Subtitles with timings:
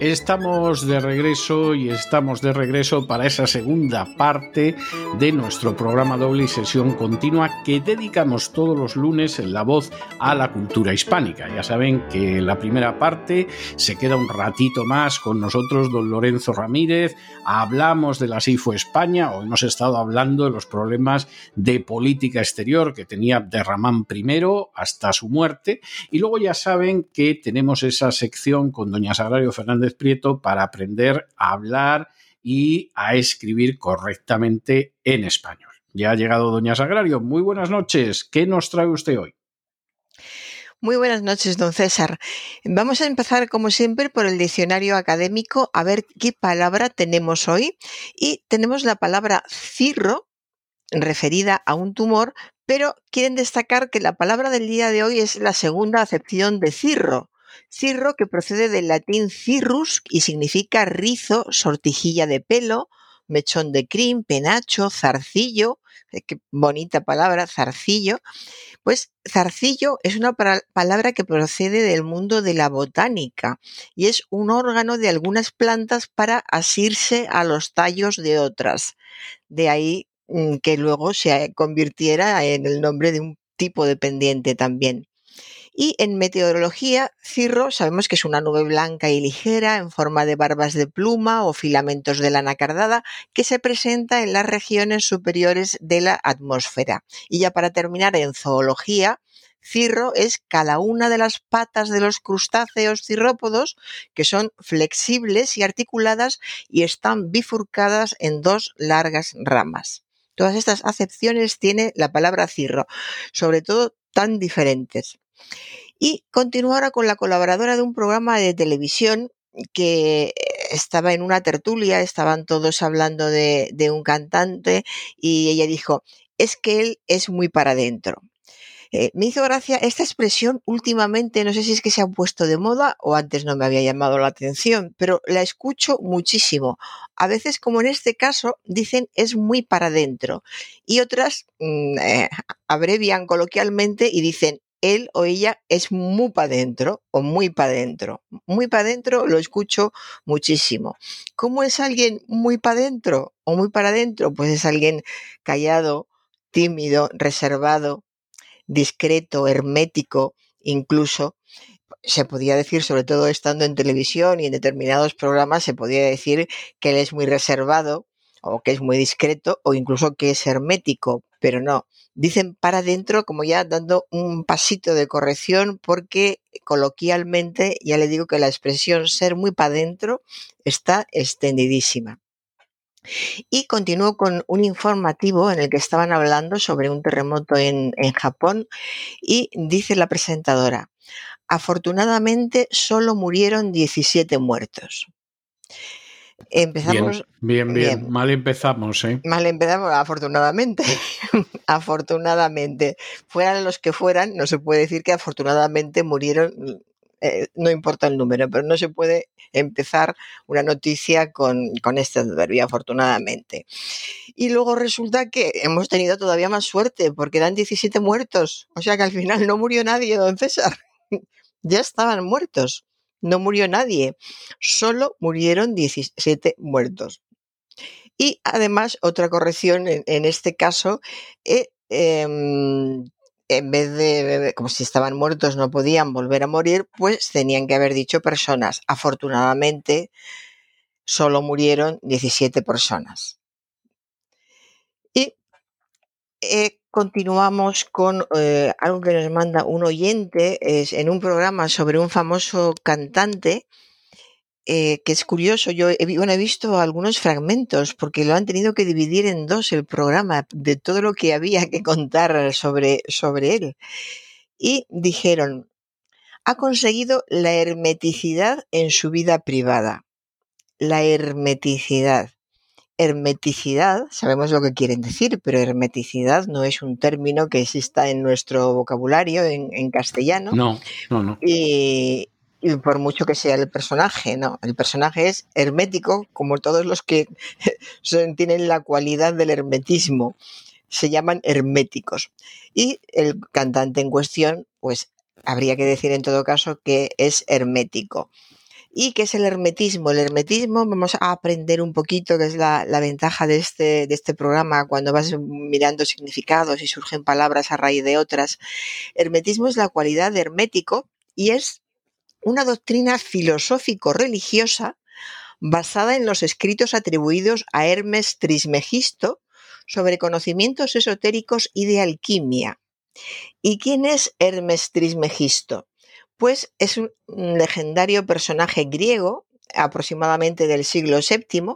[0.00, 4.76] Estamos de regreso y estamos de regreso para esa segunda parte
[5.18, 9.90] de nuestro programa doble y sesión continua que dedicamos todos los lunes en La Voz
[10.20, 11.48] a la cultura hispánica.
[11.48, 16.52] Ya saben que la primera parte se queda un ratito más con nosotros, don Lorenzo
[16.52, 17.16] Ramírez.
[17.44, 22.94] Hablamos de la SIFO España, o hemos estado hablando de los problemas de política exterior
[22.94, 25.80] que tenía Derramán primero hasta su muerte.
[26.12, 31.26] Y luego ya saben que tenemos esa sección con doña Sagrario Fernández Prieto para aprender
[31.36, 32.08] a hablar
[32.42, 35.72] y a escribir correctamente en español.
[35.92, 37.20] Ya ha llegado Doña Sagrario.
[37.20, 38.24] Muy buenas noches.
[38.24, 39.34] ¿Qué nos trae usted hoy?
[40.80, 42.20] Muy buenas noches, don César.
[42.64, 47.76] Vamos a empezar, como siempre, por el diccionario académico a ver qué palabra tenemos hoy.
[48.14, 50.28] Y tenemos la palabra cirro,
[50.92, 52.32] referida a un tumor,
[52.64, 56.70] pero quieren destacar que la palabra del día de hoy es la segunda acepción de
[56.70, 57.28] cirro,
[57.70, 62.88] Cirro, que procede del latín cirrus y significa rizo, sortijilla de pelo,
[63.26, 65.78] mechón de crin, penacho, zarcillo,
[66.12, 68.18] eh, qué bonita palabra, zarcillo.
[68.82, 73.60] Pues zarcillo es una palabra que procede del mundo de la botánica
[73.94, 78.94] y es un órgano de algunas plantas para asirse a los tallos de otras.
[79.48, 84.54] De ahí mm, que luego se convirtiera en el nombre de un tipo de pendiente
[84.54, 85.07] también.
[85.80, 90.34] Y en meteorología, cirro sabemos que es una nube blanca y ligera en forma de
[90.34, 95.78] barbas de pluma o filamentos de lana cardada que se presenta en las regiones superiores
[95.80, 97.04] de la atmósfera.
[97.28, 99.20] Y ya para terminar, en zoología,
[99.62, 103.76] cirro es cada una de las patas de los crustáceos cirrópodos
[104.14, 110.02] que son flexibles y articuladas y están bifurcadas en dos largas ramas.
[110.34, 112.88] Todas estas acepciones tiene la palabra cirro,
[113.30, 115.20] sobre todo tan diferentes.
[115.98, 119.30] Y continuara con la colaboradora de un programa de televisión
[119.72, 120.32] que
[120.70, 124.84] estaba en una tertulia, estaban todos hablando de, un cantante
[125.16, 126.04] y ella dijo,
[126.38, 128.22] es que él es muy para adentro.
[128.90, 132.46] Eh, me hizo gracia esta expresión últimamente, no sé si es que se ha puesto
[132.46, 136.78] de moda o antes no me había llamado la atención, pero la escucho muchísimo.
[137.14, 140.42] A veces, como en este caso, dicen es muy para adentro
[140.86, 142.30] y otras mm, eh,
[142.66, 148.22] abrevian coloquialmente y dicen él o ella es muy para adentro o muy para adentro.
[148.46, 149.92] Muy para adentro lo escucho
[150.24, 150.96] muchísimo.
[151.36, 154.32] ¿Cómo es alguien muy para adentro o muy para adentro?
[154.32, 155.02] Pues es alguien
[155.42, 156.08] callado,
[156.50, 158.04] tímido, reservado,
[158.66, 161.36] discreto, hermético, incluso.
[162.02, 166.48] Se podía decir, sobre todo estando en televisión y en determinados programas, se podía decir
[166.80, 168.06] que él es muy reservado
[168.42, 173.24] o que es muy discreto o incluso que es hermético, pero no, dicen para adentro
[173.24, 179.06] como ya dando un pasito de corrección porque coloquialmente ya le digo que la expresión
[179.08, 180.22] ser muy para adentro
[180.64, 182.20] está extendidísima.
[183.48, 188.12] Y continúo con un informativo en el que estaban hablando sobre un terremoto en, en
[188.12, 188.66] Japón
[189.22, 190.90] y dice la presentadora,
[191.46, 195.06] afortunadamente solo murieron 17 muertos.
[196.50, 197.24] Empezamos.
[197.40, 199.20] Bien, bien, Mal empezamos, ¿eh?
[199.24, 200.82] Mal empezamos, afortunadamente.
[201.66, 202.96] afortunadamente.
[203.26, 206.82] Fueran los que fueran, no se puede decir que afortunadamente murieron.
[207.20, 210.14] Eh, no importa el número, pero no se puede empezar
[210.46, 213.66] una noticia con, con este adverbio, afortunadamente.
[214.36, 218.68] Y luego resulta que hemos tenido todavía más suerte, porque eran 17 muertos.
[218.74, 220.78] O sea que al final no murió nadie, don César.
[221.62, 222.87] ya estaban muertos
[223.20, 224.16] no murió nadie,
[224.60, 227.22] solo murieron 17 muertos.
[228.18, 231.00] Y además, otra corrección en, este caso,
[231.44, 233.04] eh, em,
[233.48, 237.74] en vez de, como si estaban muertos no podían volver a morir, pues tenían que
[237.74, 238.80] haber dicho personas.
[238.88, 240.10] Afortunadamente,
[241.06, 243.40] solo murieron 17 personas.
[245.14, 245.34] Y
[246.42, 251.98] eh, continuamos con eh, algo que nos manda un oyente es en un programa sobre
[251.98, 253.66] un famoso cantante
[254.66, 255.70] eh, que es curioso.
[255.70, 259.86] Yo he, he visto algunos fragmentos porque lo han tenido que dividir en dos el
[259.86, 263.76] programa de todo lo que había que contar sobre, sobre él.
[264.58, 265.70] Y dijeron,
[266.44, 270.04] ha conseguido la hermeticidad en su vida privada.
[270.78, 272.30] La hermeticidad.
[272.98, 278.22] Hermeticidad, sabemos lo que quieren decir, pero hermeticidad no es un término que exista en
[278.22, 280.50] nuestro vocabulario en, castellano.
[280.52, 280.78] No,
[281.08, 281.38] no, no.
[281.40, 282.28] Y,
[282.60, 287.02] y por mucho que sea el personaje, no, el personaje es hermético, como todos los
[287.02, 287.28] que
[288.36, 290.36] tienen la cualidad del hermetismo,
[290.88, 292.32] se llaman herméticos.
[292.74, 295.10] Y el cantante en cuestión, pues
[295.44, 298.30] habría que decir en todo caso que es hermético.
[298.90, 300.10] ¿Y qué es el hermetismo?
[300.10, 304.14] El hermetismo, vamos a aprender un poquito, que es la, la, ventaja de este, de
[304.14, 308.58] este programa, cuando vas mirando significados y surgen palabras a raíz de otras.
[309.14, 311.82] Hermetismo es la cualidad de hermético y es
[312.40, 314.96] una doctrina filosófico-religiosa
[315.60, 319.40] basada en los escritos atribuidos a Hermes Trismegisto
[319.86, 322.80] sobre conocimientos esotéricos y de alquimia.
[323.60, 325.87] ¿Y quién es Hermes Trismegisto?
[326.38, 331.74] Pues es un legendario personaje griego aproximadamente del siglo VII,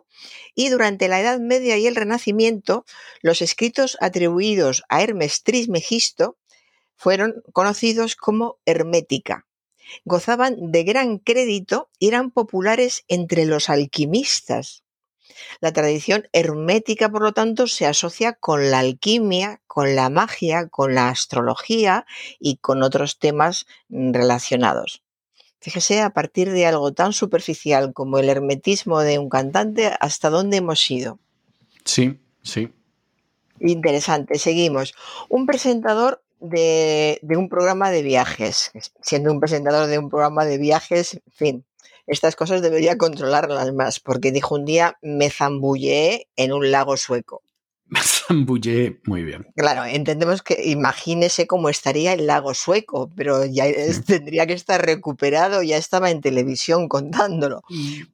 [0.55, 2.87] y durante la Edad Media y el Renacimiento,
[3.21, 6.39] los escritos atribuidos a Hermes Trismegisto
[6.97, 9.47] fueron conocidos como hermética
[10.05, 14.82] gozaban de gran crédito y eran populares entre los alquimistas.
[15.61, 20.95] La tradición hermética, por lo tanto, se asocia con la alquimia, con la magia, con
[20.95, 22.07] la astrología
[22.39, 25.03] y con otros temas relacionados.
[25.61, 30.57] Fíjese a partir de algo tan superficial como el hermetismo de un cantante, hasta dónde
[30.57, 31.21] hemos ido.
[31.85, 32.73] Sí, sí.
[33.61, 34.93] Interesante, seguimos.
[35.29, 38.73] Un presentador de, un programa de viajes.
[39.01, 41.65] Siendo un presentador de un programa de viajes, en fin,
[42.07, 47.43] estas cosas debería controlarlas más, porque dijo un día, me zambullé en un lago sueco.
[47.87, 49.47] Me zambullé, muy bien.
[49.57, 53.67] Claro, entendemos que imagínese cómo estaría el lago sueco, pero ya
[54.07, 57.63] tendría que estar recuperado, ya estaba en televisión contándolo.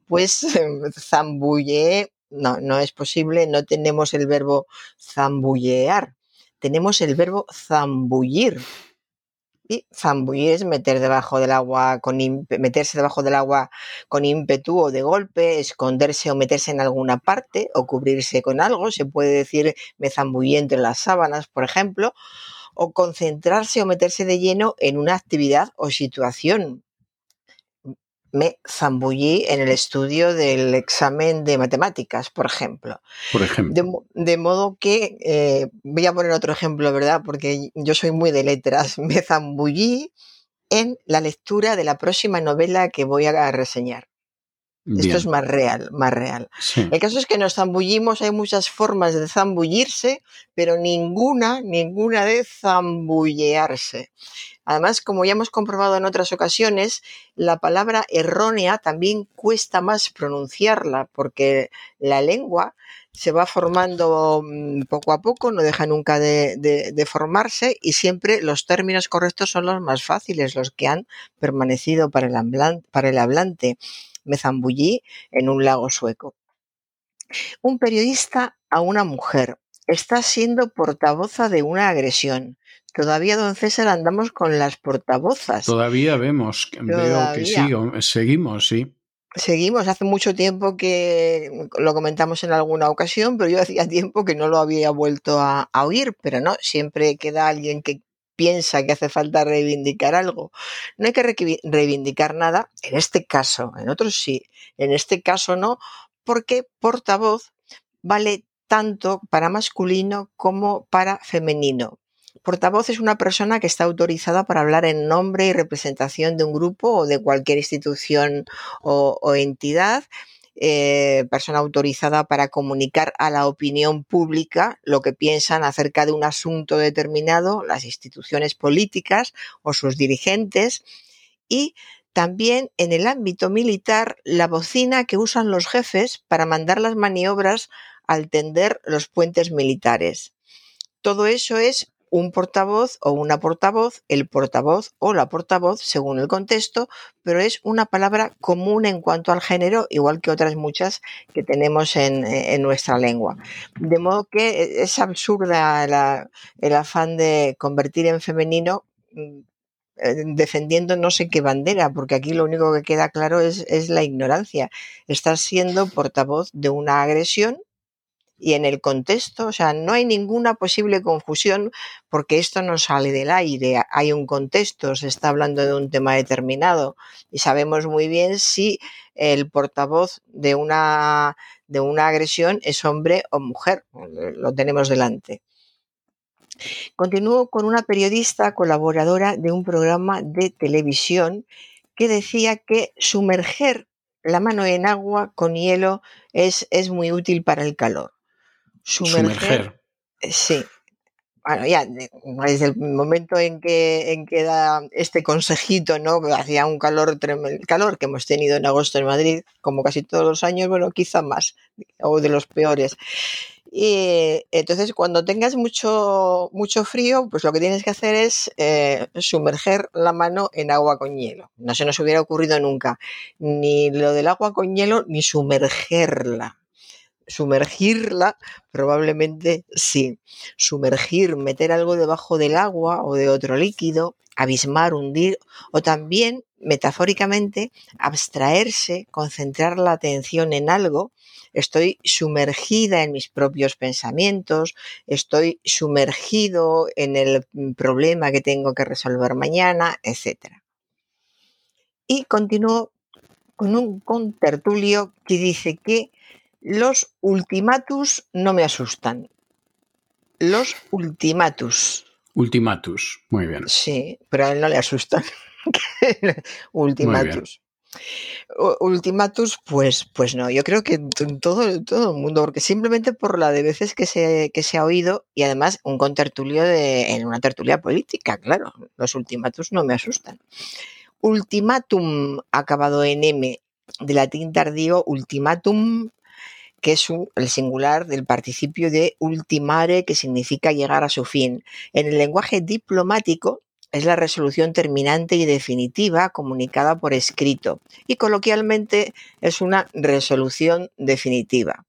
[0.07, 0.45] Pues
[0.99, 4.67] zambullé, no, no es posible, no tenemos el verbo
[4.99, 6.15] zambullear
[6.59, 8.61] tenemos el verbo zambullir.
[9.71, 12.17] Y zambullir es meter debajo del agua con
[12.49, 13.69] meterse debajo del agua
[14.07, 18.89] con ímpetu o de golpe, esconderse o meterse en alguna parte o cubrirse con algo.
[18.91, 22.13] Se puede decir me zambullí entre las sábanas, por ejemplo,
[22.73, 26.83] o concentrarse o meterse de lleno en una actividad o situación
[28.31, 33.01] me zambullí en el estudio del examen de matemáticas, por ejemplo.
[33.31, 34.05] Por ejemplo.
[34.13, 37.21] De, modo que, eh, voy a poner otro ejemplo, ¿verdad?
[37.23, 38.97] Porque yo soy muy de letras.
[38.99, 40.11] Me zambullí
[40.69, 44.08] en la lectura de la próxima novela que voy a reseñar.
[44.85, 46.49] Esto es más real, más real.
[46.75, 50.23] El caso es que nos zambullimos, hay muchas formas de zambullirse,
[50.55, 54.11] pero ninguna, ninguna de zambullearse.
[54.65, 57.01] Además, como ya hemos comprobado en otras ocasiones,
[57.35, 62.75] la palabra errónea también cuesta más pronunciarla porque la lengua
[63.11, 68.65] se va formando mm, poco a poco, no deja nunca de, formarse y siempre los
[68.65, 71.07] términos correctos son los más fáciles, los que han
[71.39, 72.27] permanecido para
[73.09, 73.77] el hablante.
[74.29, 76.35] Me zambullí en un lago sueco.
[77.61, 82.57] Un periodista a una mujer está siendo portavoza de una agresión.
[82.93, 85.65] Todavía, don César, andamos con las portavozas.
[85.65, 87.55] Todavía vemos, veo que sí,
[88.01, 88.95] seguimos, sí.
[89.35, 94.33] Seguimos, hace mucho tiempo que lo comentamos en alguna ocasión, pero yo hacía tiempo que
[94.33, 98.01] no lo había vuelto a, oír, pero no, siempre queda alguien que
[98.39, 100.53] piensa que hace falta reivindicar algo.
[100.97, 104.45] No hay que reivindicar nada, en este caso, en otros sí,
[104.77, 105.77] en este caso no,
[106.23, 107.51] porque portavoz
[108.01, 111.99] vale tanto para masculino como para femenino.
[112.41, 116.53] Portavoz es una persona que está autorizada para hablar en nombre y representación de un
[116.53, 118.45] grupo o de cualquier institución
[118.81, 120.05] o, entidad.
[120.61, 126.25] Eh, persona autorizada para comunicar a la opinión pública lo que piensan acerca de un
[126.25, 130.83] asunto determinado, las instituciones políticas o sus dirigentes.
[131.47, 131.75] Y
[132.11, 137.69] también en el ámbito militar, la bocina que usan los jefes para mandar las maniobras
[138.05, 140.33] al tender los puentes militares.
[141.01, 146.27] Todo eso es un portavoz o una portavoz, el portavoz o la portavoz, según el
[146.27, 146.89] contexto,
[147.23, 151.01] pero es una palabra común en cuanto al género, igual que otras muchas
[151.33, 153.37] que tenemos en, nuestra lengua.
[153.79, 155.83] De modo que es absurda
[156.59, 159.39] el afán de convertir en femenino mm,
[160.01, 163.89] eh, defendiendo no sé qué bandera, porque aquí lo único que queda claro es, es
[163.89, 164.69] la ignorancia.
[165.07, 167.57] Estás siendo portavoz de una agresión
[168.39, 171.71] y en el contexto, o sea, no hay ninguna posible confusión
[172.09, 176.15] porque esto no sale del aire, hay un contexto, se está hablando de un tema
[176.15, 176.95] determinado
[177.29, 178.79] y sabemos muy bien si
[179.15, 181.35] el portavoz de una,
[181.67, 185.41] de una agresión es hombre o mujer, lo tenemos delante.
[186.95, 191.45] Continúo con una periodista colaboradora de un programa de televisión
[191.95, 193.87] que decía que sumerger
[194.23, 196.01] la mano en agua con hielo
[196.33, 198.13] es, es muy útil para el calor.
[198.89, 199.79] Sumerger.
[200.21, 200.63] Eh, sí.
[201.45, 206.19] Bueno, ya desde el momento en que, en que da este consejito, ¿no?
[206.35, 210.25] Hacía un calor tremendo, calor que hemos tenido en agosto en Madrid, como casi todos
[210.25, 211.55] los años, bueno, quizá más,
[212.01, 212.97] o de los peores.
[213.71, 219.07] Y entonces cuando tengas mucho, mucho frío, pues lo que tienes que hacer es eh,
[219.15, 221.51] sumerger la mano en agua con hielo.
[221.57, 222.99] No se nos hubiera ocurrido nunca
[223.37, 226.58] ni lo del agua con hielo ni sumergerla.
[227.29, 228.37] Sumergirla,
[228.71, 230.19] probablemente sí.
[230.57, 235.37] Sumergir, meter algo debajo del agua o de otro líquido, abismar, hundir,
[235.71, 241.13] o también, metafóricamente, abstraerse, concentrar la atención en algo
[241.53, 244.75] estoy sumergida en mis propios pensamientos,
[245.07, 247.45] estoy sumergido en el
[247.75, 250.61] problema que tengo que resolver mañana, etc.
[252.07, 252.91] Y continúo
[253.55, 256.11] con un contertulio que dice que
[256.61, 259.29] los ultimatus no me asustan.
[260.39, 262.05] Los ultimatus.
[262.33, 263.63] Ultimatus, muy bien.
[263.67, 265.23] Sí, pero a él no le asustan.
[266.71, 267.61] ultimatus.
[268.79, 270.99] Ultimatus, pues, pues no, yo creo que
[271.41, 274.85] todo, todo el mundo, porque simplemente por la de veces que se, que se ha
[274.85, 279.95] oído, y además un contertulio de, en una tertulia política, claro, los ultimatus no me
[279.95, 280.39] asustan.
[281.19, 283.59] Ultimatum, acabado en M,
[283.99, 286.09] de latín tardío, ultimatum,
[286.81, 291.63] que es el singular del participio de ultimare, que significa llegar a su fin.
[291.93, 299.13] En el lenguaje diplomático, es la resolución terminante y definitiva comunicada por escrito y coloquialmente
[299.41, 301.85] es una resolución definitiva.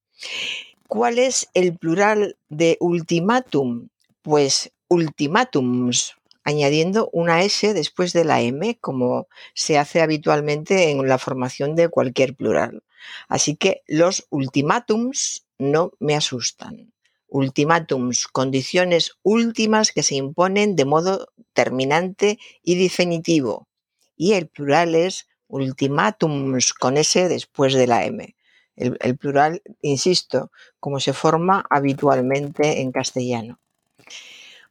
[0.88, 3.88] ¿Cuál es el plural de ultimatum?
[4.22, 11.18] Pues ultimatums, añadiendo una S después de la M, como se hace habitualmente en la
[11.18, 12.82] formación de cualquier plural.
[13.28, 16.92] Así que los ultimatums no me asustan
[17.30, 23.68] ultimátums, condiciones últimas que se imponen de modo terminante y definitivo.
[24.16, 28.36] Y el plural es ultimátums con S después de la M.
[28.76, 33.58] El, el, plural, insisto, como se forma habitualmente en castellano.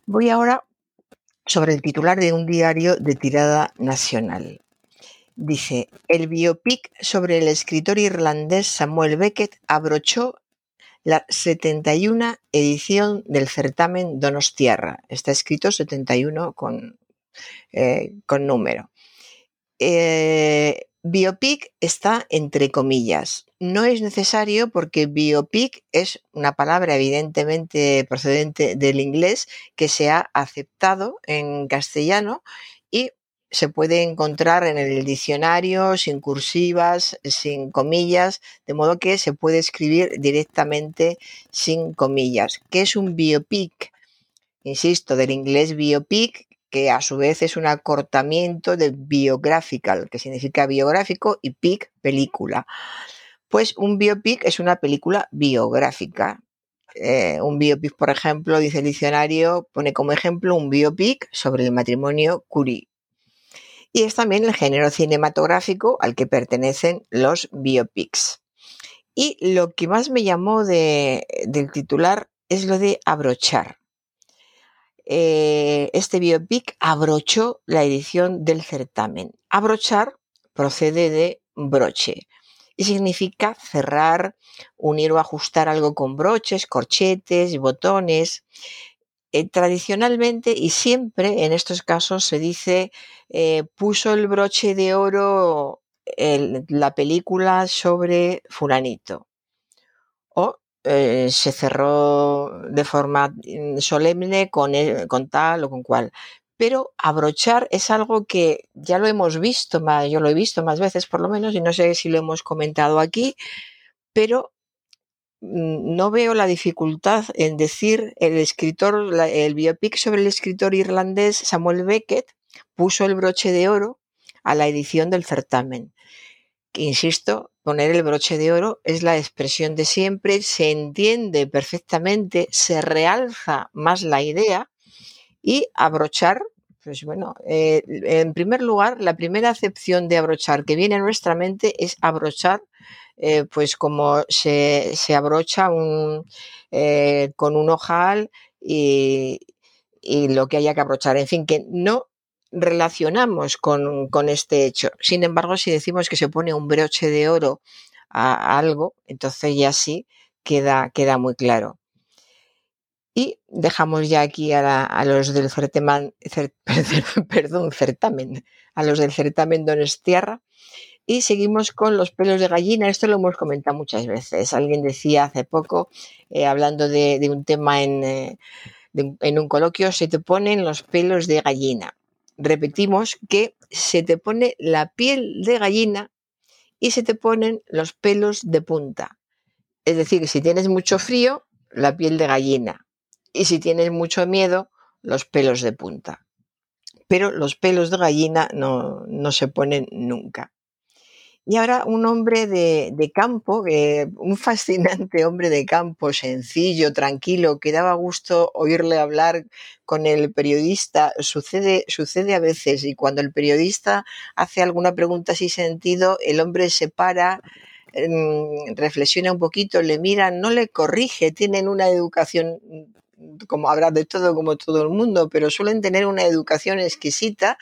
[0.05, 0.63] Voy ahora
[1.45, 4.61] sobre el titular de un diario de tirada nacional.
[5.41, 10.35] Dice, el biopic sobre el escritor irlandés Samuel Beckett abrochó
[11.05, 14.99] la 71 edición del certamen Donostiarra.
[15.07, 16.99] Está escrito 71 con,
[17.71, 18.91] eh, con número.
[19.79, 23.45] Eh, biopic está entre comillas.
[23.61, 30.29] No es necesario porque biopic es una palabra evidentemente procedente del inglés que se ha
[30.33, 32.43] aceptado en castellano
[32.91, 33.11] y
[33.51, 39.59] se puede encontrar en el diccionario sin cursivas, sin comillas, de modo que se puede
[39.59, 41.17] escribir directamente
[41.51, 42.61] sin comillas.
[42.69, 43.91] ¿Qué es un biopic?
[44.63, 50.67] Insisto, del inglés biopic, que a su vez es un acortamiento de biographical, que significa
[50.67, 52.67] biográfico, y pic, película.
[53.47, 56.41] Pues un biopic es una película biográfica.
[56.93, 61.71] Eh, un biopic, por ejemplo, dice el diccionario, pone como ejemplo un biopic sobre el
[61.71, 62.88] matrimonio Curie
[63.91, 68.41] y es también el género cinematográfico al que pertenecen los biopics.
[69.15, 73.79] Y lo que más me llamó del titular es lo de abrochar.
[75.05, 79.31] Eh, este biopic abrochó la edición del certamen.
[79.49, 80.15] Abrochar
[80.53, 82.27] procede de broche
[82.79, 84.35] y significa cerrar,
[84.77, 88.45] unir o ajustar algo con broches, corchetes, botones.
[89.31, 92.91] Eh, tradicionalmente y siempre en estos casos se dice
[93.29, 99.27] eh, puso el broche de oro en la película sobre fulanito
[100.29, 103.33] o eh, se cerró de forma
[103.79, 104.73] solemne con,
[105.07, 106.11] con tal o con cual.
[106.57, 111.05] Pero abrochar es algo que ya lo hemos visto, yo lo he visto más veces
[111.07, 113.35] por lo menos, y no sé si lo hemos comentado aquí,
[114.13, 114.51] pero
[115.41, 121.85] no veo la dificultad en decir el escritor, el biopic sobre el escritor irlandés Samuel
[121.85, 122.35] Beckett
[122.75, 123.99] puso el broche de oro
[124.43, 125.93] a la edición del certamen.
[126.75, 132.81] insisto, poner el broche de oro es la expresión de siempre, se entiende perfectamente, se
[132.81, 134.69] realza más la idea
[135.41, 136.41] y abrochar,
[136.89, 141.35] pues bueno, eh, en primer lugar, la primera acepción de abrochar que viene a nuestra
[141.35, 142.63] mente es abrochar,
[143.17, 146.25] eh, pues como se, abrocha un,
[146.71, 149.39] eh, con un ojal y,
[150.01, 151.17] lo que haya que abrochar.
[151.17, 152.07] En fin, que no
[152.51, 154.89] relacionamos con, este hecho.
[154.99, 157.61] Sin embargo, si decimos que se pone un broche de oro
[158.09, 160.07] a, algo, entonces ya sí
[160.43, 161.78] queda, queda muy claro.
[163.47, 166.13] Dejamos ya aquí a, los del certamen,
[167.29, 168.45] perdón, certamen,
[168.75, 170.41] a los del certamen Donestierra.
[171.05, 172.87] Y seguimos con los pelos de gallina.
[172.87, 174.53] Esto lo hemos comentado muchas veces.
[174.53, 175.89] Alguien decía hace poco,
[176.29, 178.37] eh, hablando de, un tema en, eh,
[178.93, 181.95] en un coloquio, se te ponen los pelos de gallina
[182.39, 186.11] repetimos que se te pone la piel de gallina
[186.79, 189.19] y se te ponen los pelos de punta.
[189.85, 192.87] Es decir, si tienes mucho frío, la piel de gallina.
[193.33, 194.69] Y si tienes mucho miedo,
[195.01, 196.25] los pelos de punta.
[197.07, 200.51] Pero los pelos de gallina no, no se ponen nunca.
[201.49, 203.63] Y ahora un hombre de, campo,
[204.17, 209.47] un fascinante hombre de campo, sencillo, tranquilo, que daba gusto oírle hablar
[209.83, 211.11] con el periodista.
[211.17, 214.05] Sucede, sucede a veces y cuando el periodista
[214.35, 217.41] hace alguna pregunta sin sentido, el hombre se para,
[217.95, 222.59] mm, reflexiona un poquito, le mira, no le corrige, tienen una educación
[223.47, 227.57] como habrá de todo como todo el mundo, pero suelen tener una educación exquisita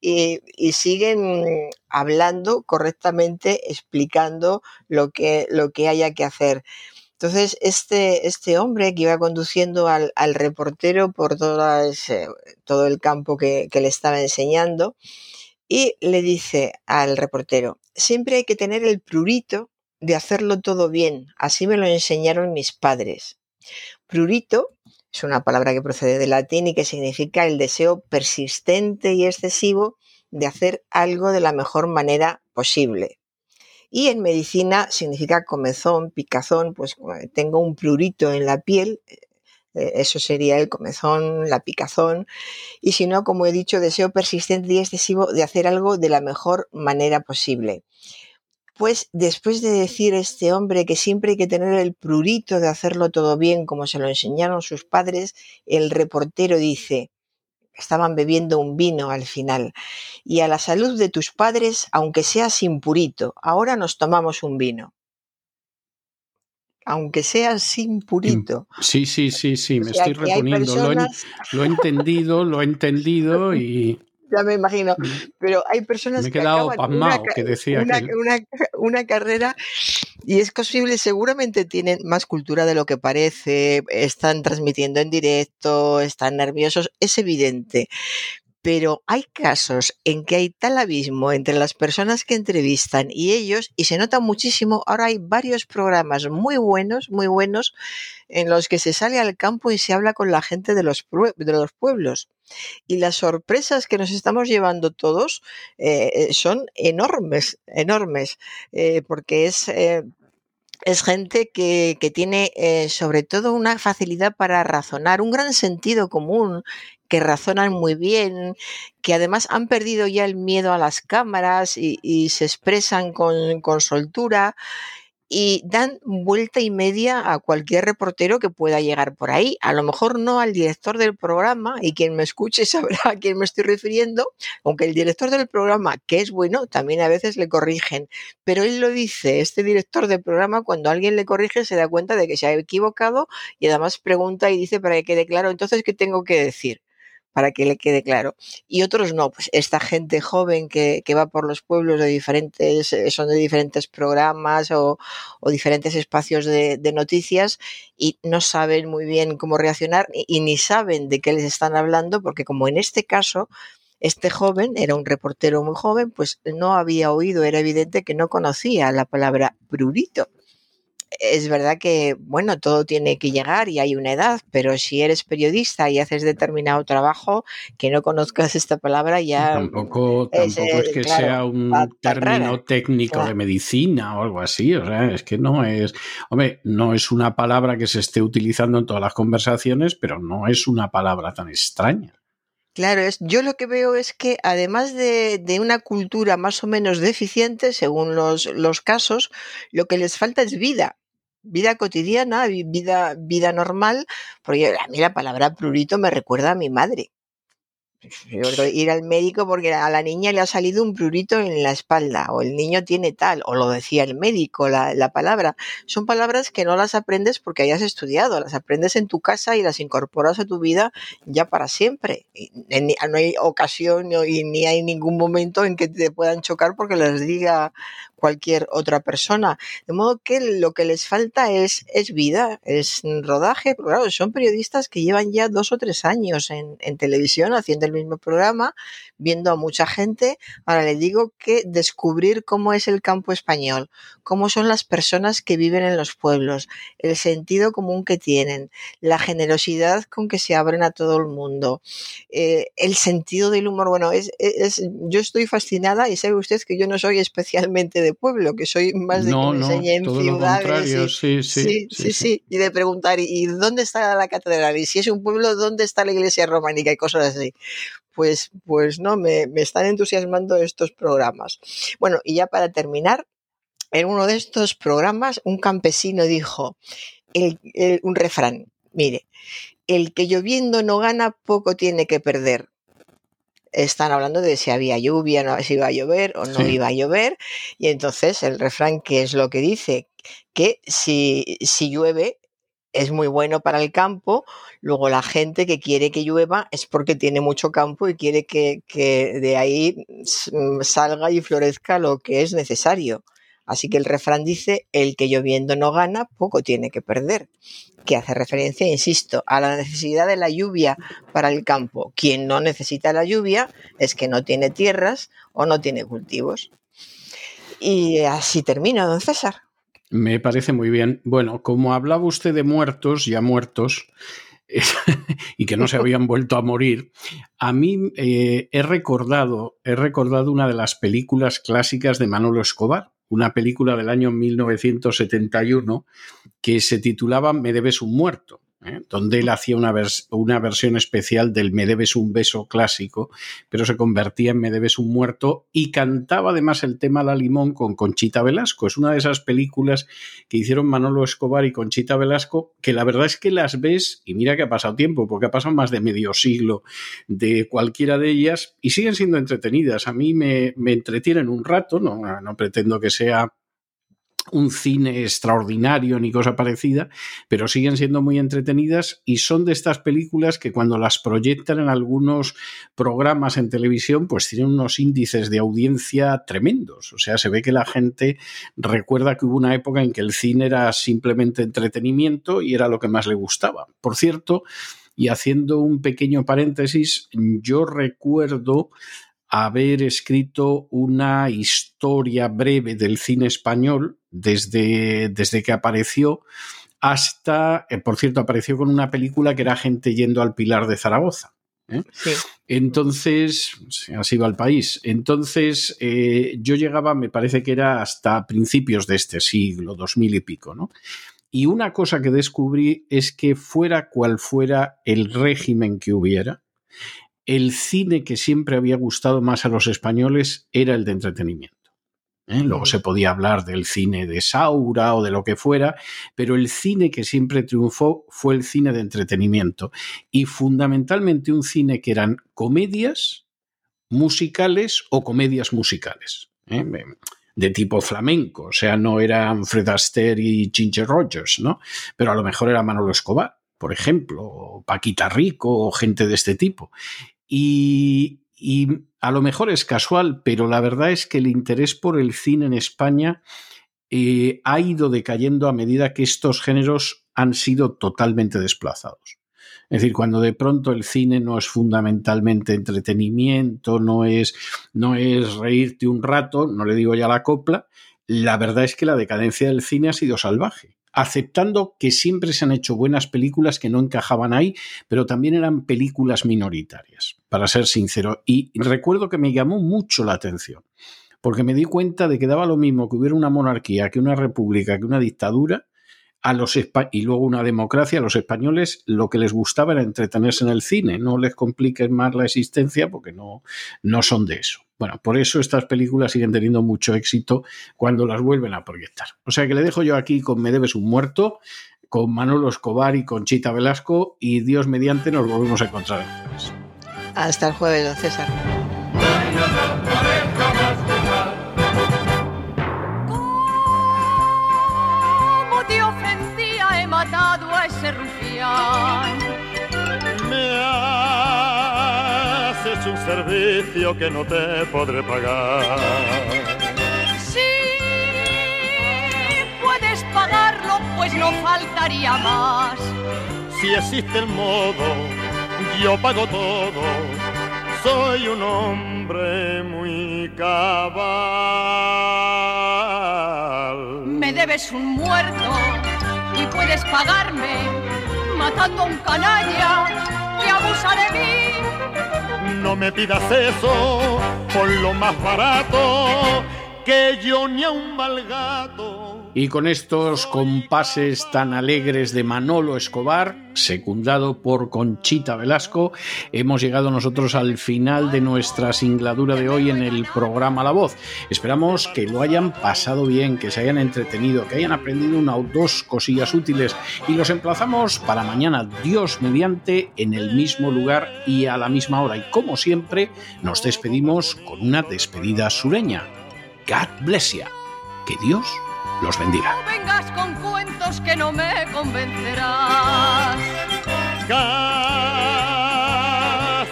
[0.00, 0.40] y,
[0.72, 6.64] siguen hablando correctamente, explicando lo que, lo que haya que hacer.
[7.12, 13.80] Entonces, este, este hombre que iba conduciendo al, reportero por todo el campo que, que
[13.82, 14.96] le estaba enseñando,
[15.70, 21.28] y le dice al reportero, siempre hay que tener el prurito de hacerlo todo bien,
[21.36, 23.38] así me lo enseñaron mis padres.
[24.08, 24.70] Prurito
[25.12, 29.96] es una palabra que procede del latín y que significa el deseo persistente y excesivo
[30.30, 33.18] de hacer algo de la mejor manera posible.
[33.90, 39.00] Y en medicina significa comezón, picazón, pues eh, tengo un prurito en la piel,
[39.74, 42.26] eh, eso sería el comezón, la picazón,
[42.80, 46.20] y si no, como he dicho, deseo persistente y excesivo de hacer algo de la
[46.20, 47.82] mejor manera posible.
[48.80, 53.10] Pues después de decir este hombre que siempre hay que tener el prurito de hacerlo
[53.10, 55.34] todo bien como se lo enseñaron sus padres,
[55.66, 57.10] el reportero dice,
[57.74, 59.74] estaban bebiendo un vino al final,
[60.24, 64.56] y a la salud de tus padres, aunque sea sin purito, ahora nos tomamos un
[64.56, 64.94] vino.
[66.86, 68.66] Aunque sea sin purito.
[68.80, 70.94] Sí, sí, sí, sí, me estoy reponiendo.
[71.52, 74.00] lo he entendido, lo he entendido y
[74.36, 74.96] ya me imagino.
[74.98, 75.08] Mm.
[75.38, 77.84] Pero hay personas que acaban una, que decía
[78.76, 79.56] una, carrera
[80.24, 86.00] y es posible, seguramente tienen más cultura de lo que parece, están transmitiendo en directo,
[86.00, 87.88] están nerviosos, es evidente.
[88.62, 93.70] Pero hay casos en que hay tal abismo entre las personas que entrevistan y ellos,
[93.74, 94.82] y se nota muchísimo.
[94.86, 97.72] Ahora hay varios programas muy buenos, muy buenos,
[98.28, 101.06] en los que se sale al campo y se habla con la gente de los,
[101.10, 102.28] de los pueblos
[102.86, 105.42] y las sorpresas que nos estamos llevando todos
[105.78, 108.38] eh, eh, son enormes, enormes,
[108.72, 109.70] eh, porque es
[110.86, 112.52] es gente que, que tiene
[112.88, 116.62] sobre todo una facilidad para razonar, un gran sentido común,
[117.06, 118.54] que razonan muy bien,
[119.02, 123.60] que además han perdido ya el miedo a las cámaras y, y se expresan con,
[123.60, 124.56] con soltura
[125.32, 129.56] y dan vuelta y media a cualquier reportero que pueda llegar por ahí.
[129.62, 133.38] A lo mejor no al director del programa, y quien me escuche sabrá a quién
[133.38, 134.26] me estoy refiriendo,
[134.64, 138.08] aunque el director del programa, que es bueno, también a veces le corrigen.
[138.44, 142.16] Pero él lo dice, este director del programa, cuando alguien le corrige se da cuenta
[142.16, 143.28] de que se ha equivocado
[143.60, 146.80] y además pregunta y dice para que quede claro, entonces, ¿qué tengo que decir?
[147.32, 148.34] Para que le quede claro.
[148.68, 153.10] Y otros no, pues esta gente joven que, va por los pueblos de diferentes, eh,
[153.10, 154.98] son de diferentes programas o,
[155.42, 157.58] diferentes espacios de, noticias
[157.96, 162.22] y no saben muy bien cómo reaccionar y, ni saben de qué les están hablando,
[162.22, 163.48] porque como en este caso,
[164.00, 168.28] este joven era un reportero muy joven, pues no había oído, era evidente que no
[168.28, 170.28] conocía la palabra prurito
[171.20, 175.22] es verdad que, bueno, todo tiene que llegar y hay una edad, pero si eres
[175.22, 177.44] periodista y haces determinado trabajo,
[177.76, 179.52] que no conozcas esta palabra ya...
[179.52, 185.12] Tampoco, es, es que sea un término técnico de medicina o algo así, o sea,
[185.12, 185.94] es que no es...
[186.30, 190.48] Hombre, no es una palabra que se esté utilizando en todas las conversaciones, pero no
[190.48, 192.14] es una palabra tan extraña.
[192.72, 196.68] Claro, es, yo lo que veo es que además de, de una cultura más o
[196.68, 199.30] menos deficiente, según los, los casos,
[199.72, 200.96] lo que les falta es vida
[201.42, 204.06] vida cotidiana, vida, vida normal,
[204.42, 207.10] porque a mí la palabra prurito me recuerda a mi madre
[208.72, 212.28] ir al médico porque a la niña le ha salido un prurito en la espalda
[212.30, 215.54] o el niño tiene tal, o lo decía el médico, la, la, palabra.
[215.86, 219.62] Son palabras que no las aprendes porque hayas estudiado, las aprendes en tu casa y
[219.62, 220.92] las incorporas a tu vida
[221.26, 222.26] ya para siempre.
[223.10, 227.26] No hay ocasión y ni hay ningún momento en que te puedan chocar porque les
[227.26, 227.72] diga
[228.20, 229.58] cualquier otra persona.
[229.86, 234.32] De modo que lo que les falta es, es vida, es rodaje, pero claro, son
[234.32, 238.74] periodistas que llevan ya dos o tres años en, en televisión haciendo el mismo programa,
[239.20, 240.38] viendo a mucha gente.
[240.64, 243.90] Ahora le digo que descubrir cómo es el campo español,
[244.22, 249.18] cómo son las personas que viven en los pueblos, el sentido común que tienen, la
[249.18, 251.82] generosidad con que se abren a todo el mundo,
[252.30, 253.88] eh, el sentido del humor.
[253.88, 258.14] Bueno, es, es, yo estoy fascinada y sabe usted que yo no soy especialmente de
[258.14, 260.92] pueblo, que soy más de no, que me no, enseñe en todo ciudades.
[260.92, 264.78] Lo y, sí, sí, sí, sí, sí, y de preguntar, ¿y dónde está la catedral?
[264.78, 266.90] Y si es un pueblo, ¿dónde está la iglesia románica?
[266.90, 267.52] Y cosas así
[268.14, 271.60] pues, pues no, me, me, están entusiasmando estos programas.
[271.98, 273.26] Bueno, y ya para terminar,
[273.90, 276.76] en uno de estos programas un campesino dijo
[277.34, 279.26] el, el, un refrán, mire,
[279.86, 282.68] el que lloviendo no gana, poco tiene que perder.
[283.72, 286.72] Están hablando de si había lluvia, no, si iba a llover o no sí.
[286.72, 287.38] iba a llover.
[287.78, 290.08] Y entonces el refrán, ¿qué es lo que dice?
[290.52, 292.39] Que si, si llueve,
[292.92, 294.44] es muy bueno para el campo.
[294.80, 298.82] Luego la gente que quiere que llueva es porque tiene mucho campo y quiere que,
[299.40, 300.06] de ahí
[300.82, 303.24] salga y florezca lo que es necesario.
[303.66, 307.48] Así que el refrán dice, el que lloviendo no gana, poco tiene que perder.
[308.04, 310.96] Que hace referencia, insisto, a la necesidad de la lluvia
[311.32, 312.12] para el campo.
[312.16, 316.72] Quien no necesita la lluvia es que no tiene tierras o no tiene cultivos.
[317.78, 319.62] Y así termino, don César.
[320.10, 321.20] Me parece muy bien.
[321.24, 324.08] Bueno, como hablaba usted de muertos, ya muertos,
[325.56, 327.12] y que no se habían vuelto a morir,
[327.58, 333.12] a mí eh, he recordado, he recordado una de las películas clásicas de Manolo Escobar,
[333.28, 336.04] una película del año 1971
[336.60, 338.60] que se titulaba Me debes un muerto.
[338.84, 339.00] ¿Eh?
[339.08, 339.94] donde él hacía una,
[340.30, 343.30] una, versión especial del Me debes un beso clásico,
[343.68, 347.72] pero se convertía en Me debes un muerto y cantaba además el tema La Limón
[347.72, 348.86] con Conchita Velasco.
[348.86, 350.06] Es una de esas películas
[350.48, 354.34] que hicieron Manolo Escobar y Conchita Velasco, que la verdad es que las ves, y
[354.34, 356.82] mira que ha pasado tiempo, porque ha pasado más de medio siglo
[357.28, 360.08] de cualquiera de ellas, y siguen siendo entretenidas.
[360.08, 363.52] A mí me, me entretienen un rato, no, no pretendo que sea
[364.52, 367.08] un cine extraordinario ni cosa parecida,
[367.48, 371.88] pero siguen siendo muy entretenidas y son de estas películas que cuando las proyectan en
[371.88, 372.54] algunos
[372.94, 377.12] programas en televisión, pues tienen unos índices de audiencia tremendos.
[377.12, 378.38] O sea, se ve que la gente
[378.76, 382.98] recuerda que hubo una época en que el cine era simplemente entretenimiento y era lo
[382.98, 383.86] que más le gustaba.
[384.00, 384.62] Por cierto,
[385.14, 388.90] y haciendo un pequeño paréntesis, yo recuerdo
[389.48, 396.42] haber escrito una historia breve del cine español desde, desde que apareció
[397.00, 400.96] hasta, eh, por cierto, apareció con una película que era Gente yendo al Pilar de
[400.96, 401.54] Zaragoza.
[401.88, 402.02] ¿eh?
[402.12, 402.30] Sí.
[402.68, 403.72] Entonces,
[404.16, 405.00] así va el país.
[405.02, 410.34] Entonces, eh, yo llegaba, me parece que era hasta principios de este siglo, dos mil
[410.34, 410.90] y pico, ¿no?
[411.50, 416.62] Y una cosa que descubrí es que fuera cual fuera el régimen que hubiera,
[417.44, 421.79] el cine que siempre había gustado más a los españoles era el de entretenimiento.
[422.50, 422.64] ¿Eh?
[422.64, 425.94] Luego se podía hablar del cine de Saura o de lo que fuera,
[426.34, 429.92] pero el cine que siempre triunfó fue el cine de entretenimiento
[430.32, 433.46] y fundamentalmente un cine que eran comedias
[434.08, 436.50] musicales o comedias musicales.
[436.66, 436.84] ¿eh?
[437.54, 441.78] de tipo flamenco, o sea, no eran Fred Astaire y Ginger Rogers, ¿no?
[442.16, 446.34] Pero a lo mejor era Manolo Escobar, por ejemplo, o Paquita Rico o gente de
[446.34, 446.90] este tipo.
[447.46, 452.18] Y, y, a lo mejor es casual, pero la verdad es que el interés por
[452.18, 453.42] el cine en España
[454.10, 459.38] eh, ha ido decayendo a medida que estos géneros han sido totalmente desplazados.
[459.88, 464.54] Es decir, cuando de pronto el cine no es fundamentalmente entretenimiento, no es,
[464.92, 467.88] no es reírte un rato, no le digo ya la copla,
[468.26, 472.64] la verdad es que la decadencia del cine ha sido salvaje aceptando que siempre se
[472.64, 474.74] han hecho buenas películas que no encajaban ahí,
[475.08, 478.42] pero también eran películas minoritarias, para ser sincero.
[478.46, 480.84] Y recuerdo que me llamó mucho la atención,
[481.40, 484.34] porque me di cuenta de que daba lo mismo que hubiera una monarquía, que una
[484.34, 485.86] república, que una dictadura,
[486.42, 486.78] a los
[487.12, 490.82] y luego una democracia, a los españoles lo que les gustaba era entretenerse en el
[490.82, 493.62] cine, no les compliquen más la existencia porque no,
[494.02, 494.80] no son de eso.
[494.98, 497.64] Bueno, por eso estas películas siguen teniendo mucho éxito
[497.96, 499.28] cuando las vuelven a proyectar.
[499.44, 501.60] O sea que le dejo yo aquí con Me debes un muerto,
[502.08, 506.26] con Manolo Escobar y con Chita Velasco y Dios mediante nos volvemos a encontrar
[507.34, 508.99] Hasta el jueves, don César.
[523.30, 525.98] Servicio que no te podré pagar.
[527.38, 527.72] Sí,
[529.82, 532.98] puedes pagarlo, pues no faltaría más.
[533.80, 535.06] Si existe el modo,
[536.02, 537.02] yo pago todo.
[538.02, 540.80] Soy un hombre muy cabal.
[544.26, 545.70] Me debes un muerto
[546.60, 547.74] y puedes pagarme
[548.56, 550.06] matando a un canalla
[550.60, 551.70] que abusa de mí.
[552.82, 554.38] No me pidas eso
[554.72, 556.64] por lo más barato
[557.04, 557.84] que yo ni
[559.52, 566.12] y con estos compases tan alegres de Manolo Escobar, secundado por Conchita Velasco,
[566.52, 571.16] hemos llegado nosotros al final de nuestra singladura de hoy en el programa La Voz.
[571.50, 575.64] Esperamos que lo hayan pasado bien, que se hayan entretenido, que hayan aprendido una o
[575.64, 576.94] dos cosillas útiles
[577.26, 582.22] y los emplazamos para mañana, Dios mediante, en el mismo lugar y a la misma
[582.22, 582.36] hora.
[582.36, 583.30] Y como siempre,
[583.62, 586.39] nos despedimos con una despedida sureña.
[586.90, 587.62] God bless you.
[588.26, 588.66] Que Dios
[589.22, 589.76] los bendiga.
[589.76, 593.56] No vengas con cuentos que no me convencerás.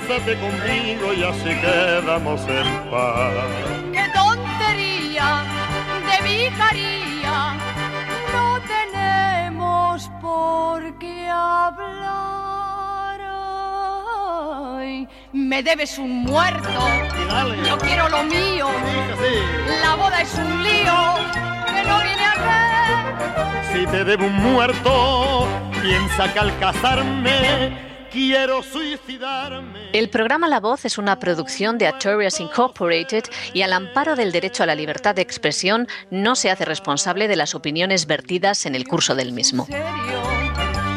[0.07, 3.33] Cásate conmigo y así quedamos en paz.
[3.93, 5.43] ¡Qué tontería
[6.07, 7.57] de vicaría!
[8.33, 12.38] No tenemos por qué hablar.
[14.89, 16.69] Ay, me debes un muerto.
[17.67, 18.69] Yo quiero lo mío.
[19.83, 21.39] La boda es un lío
[23.73, 25.47] si te debo un muerto,
[25.83, 29.91] piensa que al casarme quiero suicidarme.
[29.93, 34.65] El programa La Voz es una producción de Artorias Incorporated y al amparo del derecho
[34.65, 38.89] a la libertad de expresión no se hace responsable de las opiniones vertidas en el
[38.89, 39.69] curso del mismo.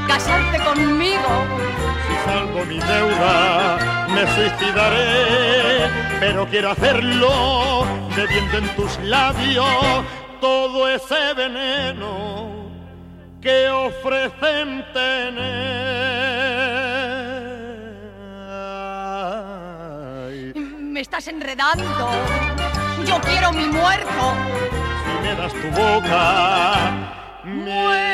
[0.07, 1.90] ¿Casarte conmigo?
[2.25, 10.05] Salvo mi deuda, me suicidaré, pero quiero hacerlo bebiendo en tus labios
[10.39, 12.51] todo ese veneno
[13.41, 15.71] que ofrecen tener.
[20.79, 22.11] Me estás enredando.
[23.05, 24.35] Yo quiero mi muerto.
[25.03, 26.91] Si me das tu boca,
[27.43, 28.11] me